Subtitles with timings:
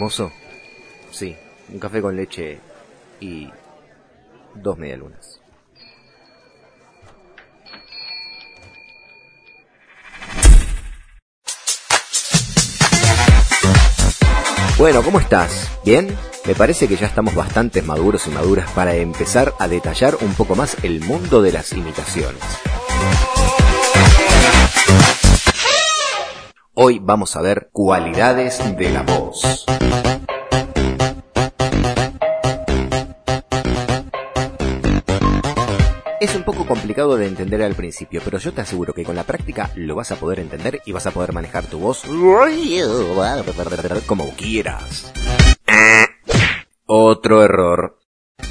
[0.00, 0.32] Mozo,
[1.10, 1.36] sí,
[1.70, 2.58] un café con leche
[3.20, 3.50] y
[4.54, 5.42] dos medialunas.
[14.78, 15.70] Bueno, ¿cómo estás?
[15.84, 16.16] ¿Bien?
[16.46, 20.54] Me parece que ya estamos bastante maduros y maduras para empezar a detallar un poco
[20.54, 22.40] más el mundo de las imitaciones.
[26.82, 29.66] Hoy vamos a ver cualidades de la voz.
[36.20, 39.24] Es un poco complicado de entender al principio, pero yo te aseguro que con la
[39.24, 42.02] práctica lo vas a poder entender y vas a poder manejar tu voz
[44.06, 45.12] como quieras.
[46.86, 47.98] Otro error.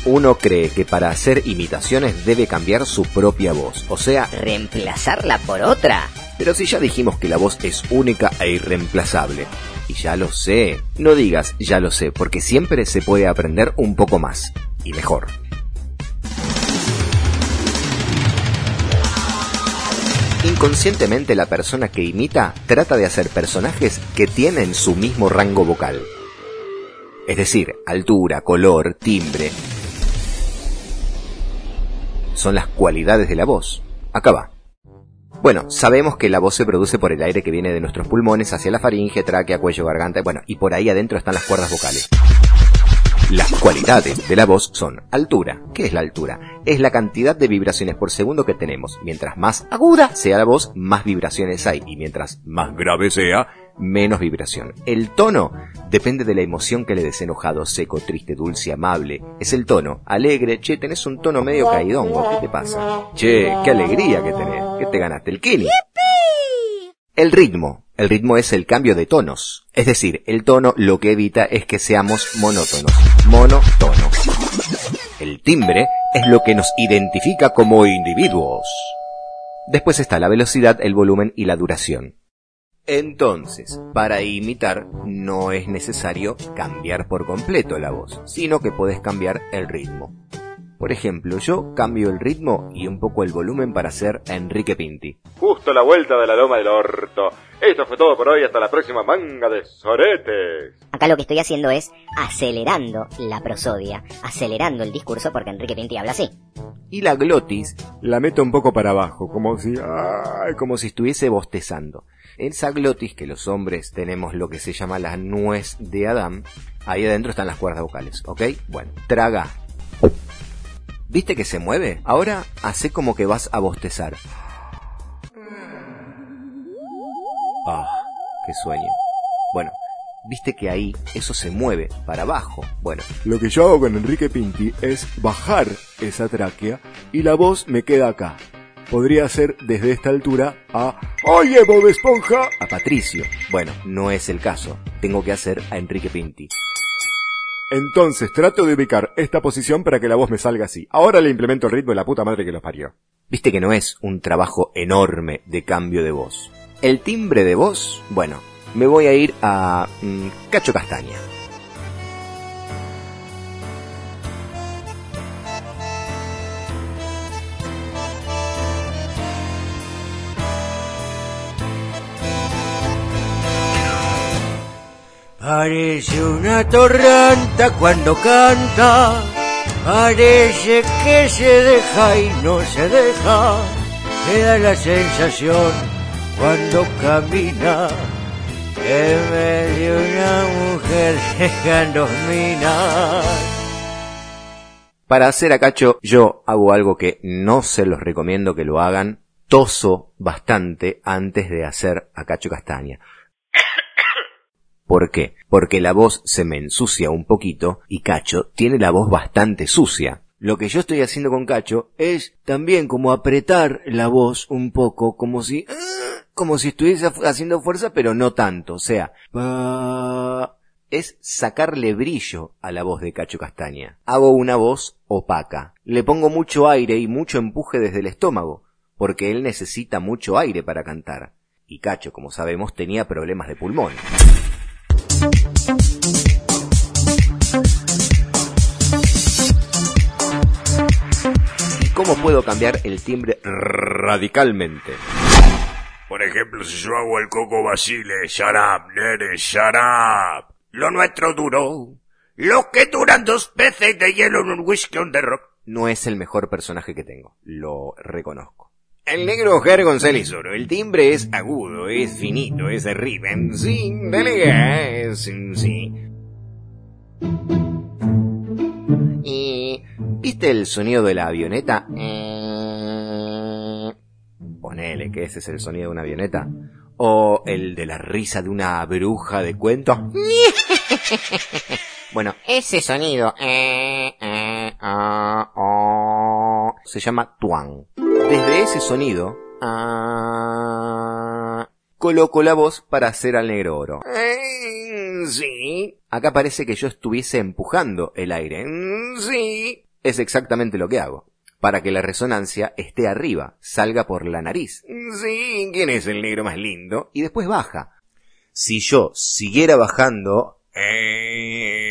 [0.05, 5.63] Uno cree que para hacer imitaciones debe cambiar su propia voz, o sea, reemplazarla por
[5.63, 6.07] otra.
[6.39, 9.45] Pero si ya dijimos que la voz es única e irreemplazable,
[9.89, 13.97] y ya lo sé, no digas ya lo sé, porque siempre se puede aprender un
[13.97, 14.53] poco más,
[14.85, 15.27] y mejor.
[20.45, 26.01] Inconscientemente la persona que imita trata de hacer personajes que tienen su mismo rango vocal.
[27.27, 29.51] Es decir, altura, color, timbre.
[32.33, 33.83] Son las cualidades de la voz.
[34.13, 34.58] Acá va.
[35.41, 38.51] Bueno, sabemos que la voz se produce por el aire que viene de nuestros pulmones
[38.51, 42.09] hacia la faringe, tráquea, cuello, garganta, bueno, y por ahí adentro están las cuerdas vocales.
[43.31, 45.61] Las cualidades de la voz son altura.
[45.73, 46.61] ¿Qué es la altura?
[46.65, 48.99] Es la cantidad de vibraciones por segundo que tenemos.
[49.03, 51.83] Mientras más aguda sea la voz, más vibraciones hay.
[51.85, 53.47] Y mientras más grave sea,
[53.79, 54.73] menos vibración.
[54.85, 55.51] El tono
[55.89, 59.21] depende de la emoción que le des enojado, seco, triste, dulce, amable.
[59.39, 60.01] Es el tono.
[60.05, 62.29] Alegre, che, tenés un tono medio caidongo.
[62.29, 63.07] ¿Qué te pasa?
[63.15, 64.63] Che, qué alegría que tenés.
[64.79, 65.31] ¿Qué te ganaste?
[65.31, 65.67] ¿El kini?
[67.15, 67.85] El ritmo.
[67.97, 69.67] El ritmo es el cambio de tonos.
[69.73, 72.93] Es decir, el tono lo que evita es que seamos monótonos.
[73.25, 74.09] Monotono.
[75.19, 78.65] El timbre es lo que nos identifica como individuos.
[79.67, 82.15] Después está la velocidad, el volumen y la duración.
[82.91, 89.43] Entonces, para imitar no es necesario cambiar por completo la voz, sino que puedes cambiar
[89.51, 90.11] el ritmo.
[90.79, 94.75] Por ejemplo, yo cambio el ritmo y un poco el volumen para hacer a Enrique
[94.75, 95.19] Pinti.
[95.39, 97.29] Justo la vuelta de la loma del orto.
[97.61, 100.73] Esto fue todo por hoy, hasta la próxima manga de soretes.
[100.91, 105.97] Acá lo que estoy haciendo es acelerando la prosodia, acelerando el discurso porque Enrique Pinti
[105.97, 106.31] habla así.
[106.89, 111.29] Y la glotis la meto un poco para abajo, como si, ay, como si estuviese
[111.29, 112.05] bostezando.
[112.39, 116.45] Esa glotis que los hombres tenemos lo que se llama la nuez de Adán,
[116.85, 118.41] ahí adentro están las cuerdas vocales, ¿ok?
[118.69, 119.47] Bueno, traga.
[121.09, 121.99] ¿Viste que se mueve?
[122.05, 124.15] Ahora hace como que vas a bostezar.
[127.67, 127.89] Ah,
[128.47, 128.87] qué sueño.
[129.53, 129.71] Bueno,
[130.29, 132.61] viste que ahí eso se mueve para abajo.
[132.81, 135.67] Bueno, Lo que yo hago con Enrique Pinti es bajar
[135.99, 136.79] esa tráquea
[137.11, 138.37] y la voz me queda acá.
[138.91, 142.49] Podría ser desde esta altura a ¡Oye, Bob Esponja!
[142.59, 143.23] a Patricio.
[143.51, 144.79] Bueno, no es el caso.
[144.99, 146.49] Tengo que hacer a Enrique Pinti.
[147.69, 150.87] Entonces trato de ubicar esta posición para que la voz me salga así.
[150.89, 152.95] Ahora le implemento el ritmo de la puta madre que los parió.
[153.29, 156.51] Viste que no es un trabajo enorme de cambio de voz.
[156.81, 158.39] El timbre de voz, bueno,
[158.73, 161.17] me voy a ir a mm, Cacho Castaña.
[175.49, 179.19] Parece una torranta cuando canta,
[179.83, 183.57] parece que se deja y no se deja,
[184.27, 185.71] me da la sensación
[186.37, 187.87] cuando camina
[188.75, 193.25] que me dio una mujer dejando minas.
[195.07, 199.21] Para hacer a Cacho, yo hago algo que no se los recomiendo que lo hagan.
[199.47, 202.99] Toso bastante antes de hacer a Cacho Castaña.
[204.89, 205.35] ¿Por qué?
[205.49, 210.23] Porque la voz se me ensucia un poquito y Cacho tiene la voz bastante sucia.
[210.39, 215.15] Lo que yo estoy haciendo con Cacho es también como apretar la voz un poco,
[215.15, 218.73] como si, ah, como si estuviese haciendo fuerza, pero no tanto.
[218.73, 219.13] O sea,
[220.89, 223.99] es sacarle brillo a la voz de Cacho Castaña.
[224.07, 225.75] Hago una voz opaca.
[225.83, 228.63] Le pongo mucho aire y mucho empuje desde el estómago,
[228.97, 231.33] porque él necesita mucho aire para cantar.
[231.67, 233.93] Y Cacho, como sabemos, tenía problemas de pulmón.
[241.81, 244.93] ¿Y cómo puedo cambiar el timbre radicalmente?
[246.07, 250.55] Por ejemplo, si yo hago el Coco Basile, shut up, nene, shut up.
[250.71, 251.95] Lo nuestro duró.
[252.35, 255.41] Lo que duran dos peces de hielo en un whisky on the rock.
[255.65, 258.68] No es el mejor personaje que tengo, lo reconozco.
[259.11, 260.53] El negro Oscar González Oro.
[260.53, 263.29] El timbre es agudo, es finito, es arriba.
[263.53, 265.19] Sí, dale gas.
[265.21, 265.93] Sí.
[269.23, 271.87] ¿Y viste el sonido de la avioneta?
[274.61, 276.47] Ponele que ese es el sonido de una avioneta.
[276.97, 280.11] O el de la risa de una bruja de cuento.
[282.11, 287.85] Bueno, ese sonido eh, eh, ah, oh, se llama tuang.
[288.29, 290.89] Desde ese sonido ah,
[291.97, 293.99] coloco la voz para hacer al negro oro.
[294.05, 298.65] Eh, sí, Acá parece que yo estuviese empujando el aire.
[298.65, 299.85] mm, sí.
[300.03, 301.25] Es exactamente lo que hago.
[301.59, 304.83] Para que la resonancia esté arriba, salga por la nariz
[305.21, 307.09] Sí, ¿quién es el negro más lindo?
[307.13, 307.91] y después baja.
[308.51, 311.87] Si yo siguiera bajando, Eh,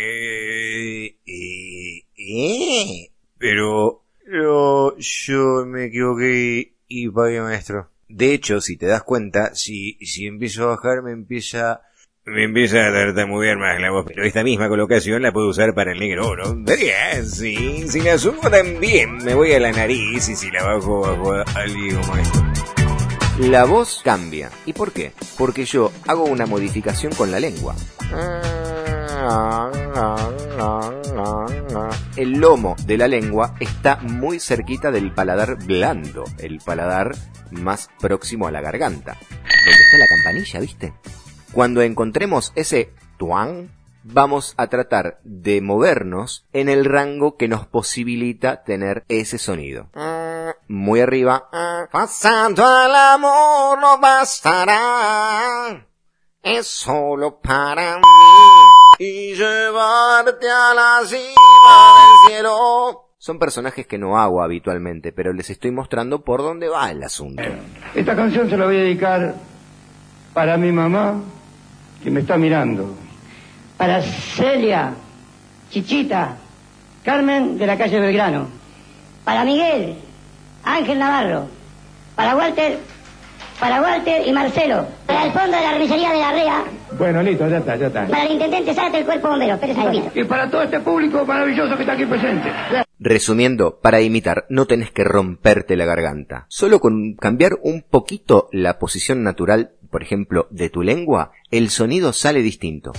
[1.27, 6.75] eh, eh, pero, pero yo me equivoqué
[7.13, 7.91] maestro.
[8.09, 11.83] De hecho, si te das cuenta, si, si empiezo a bajar me empieza,
[12.25, 15.93] me empieza a tartamudear más la voz, pero esta misma colocación la puedo usar para
[15.93, 16.57] el negro oro.
[17.25, 21.33] Sí, si la subo también me voy a la nariz y si la bajo, bajo
[21.35, 22.45] a algo como esto.
[23.41, 24.51] la voz cambia.
[24.65, 25.13] ¿Y por qué?
[25.37, 27.75] Porque yo hago una modificación con la lengua.
[32.17, 37.15] El lomo de la lengua está muy cerquita del paladar blando, el paladar
[37.51, 39.17] más próximo a la garganta.
[39.43, 40.93] Donde está la campanilla, ¿viste?
[41.53, 43.71] Cuando encontremos ese tuang,
[44.05, 49.91] vamos a tratar de movernos en el rango que nos posibilita tener ese sonido.
[50.69, 51.49] Muy arriba.
[51.91, 55.87] Pasando al amor no bastará.
[56.43, 58.03] Es solo para mí.
[58.99, 63.05] Y llevarte a la cima del cielo.
[63.17, 67.43] Son personajes que no hago habitualmente, pero les estoy mostrando por dónde va el asunto.
[67.95, 69.35] Esta canción se la voy a dedicar
[70.35, 71.21] para mi mamá,
[72.03, 72.95] que me está mirando.
[73.77, 74.95] Para Celia,
[75.71, 76.37] Chichita,
[77.05, 78.49] Carmen de la calle Belgrano.
[79.25, 79.97] Para Miguel,
[80.65, 81.47] Ángel Navarro.
[82.17, 82.79] Para Walter,
[83.61, 84.87] para Walter y Marcelo.
[85.07, 86.65] Para el fondo de la remisería de la REA.
[86.99, 88.07] Bueno, listo, ya está, ya está.
[88.07, 89.55] Para el intendente Zárate del Cuerpo Bombero.
[89.55, 90.11] Un poquito.
[90.15, 92.51] Y para todo este público maravilloso que está aquí presente.
[92.99, 96.47] Resumiendo, para imitar no tenés que romperte la garganta.
[96.49, 102.13] Solo con cambiar un poquito la posición natural, por ejemplo, de tu lengua, el sonido
[102.13, 102.93] sale distinto.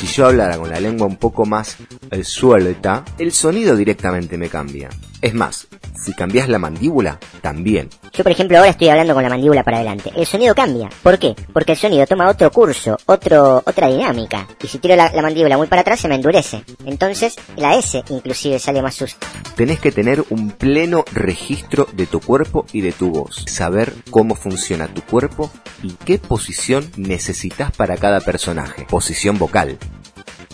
[0.00, 1.76] Si yo hablara con la lengua un poco más
[2.22, 4.88] suelta, el sonido directamente me cambia.
[5.20, 7.88] Es más, si cambias la mandíbula, también.
[8.18, 10.10] Yo, por ejemplo, ahora estoy hablando con la mandíbula para adelante.
[10.16, 10.90] El sonido cambia.
[11.04, 11.36] ¿Por qué?
[11.52, 14.44] Porque el sonido toma otro curso, otro, otra dinámica.
[14.60, 16.64] Y si tiro la, la mandíbula muy para atrás, se me endurece.
[16.84, 19.16] Entonces, la S inclusive sale más sucia.
[19.54, 23.44] Tenés que tener un pleno registro de tu cuerpo y de tu voz.
[23.46, 25.52] Saber cómo funciona tu cuerpo
[25.84, 28.84] y qué posición necesitas para cada personaje.
[28.90, 29.78] Posición vocal.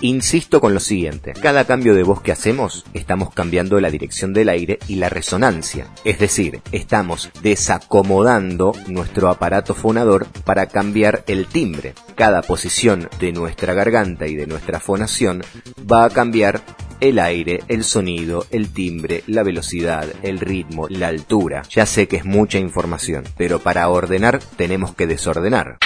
[0.04, 4.50] Insisto con lo siguiente, cada cambio de voz que hacemos, estamos cambiando la dirección del
[4.50, 5.86] aire y la resonancia.
[6.04, 11.94] Es decir, estamos desacomodando nuestro aparato fonador para cambiar el timbre.
[12.16, 15.42] Cada posición de nuestra garganta y de nuestra fonación
[15.90, 16.60] va a cambiar
[17.00, 21.62] el aire, el sonido, el timbre, la velocidad, el ritmo, la altura.
[21.70, 25.78] Ya sé que es mucha información, pero para ordenar tenemos que desordenar.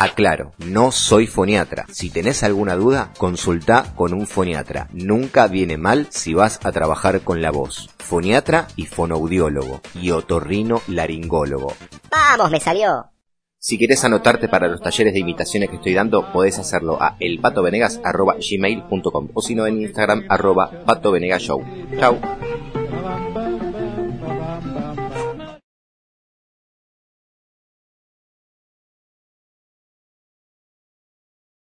[0.00, 1.84] Aclaro, no soy foniatra.
[1.90, 4.88] Si tenés alguna duda, consulta con un foniatra.
[4.94, 7.90] Nunca viene mal si vas a trabajar con la voz.
[7.98, 9.82] Foniatra y fonoaudiólogo.
[9.92, 11.74] Y otorrino laringólogo.
[12.10, 13.10] ¡Vamos, me salió!
[13.58, 19.28] Si querés anotarte para los talleres de imitaciones que estoy dando, podés hacerlo a elpatovenegas.gmail.com
[19.34, 21.62] o si no en Instagram arroba patovenegashow.
[21.98, 22.18] Chau.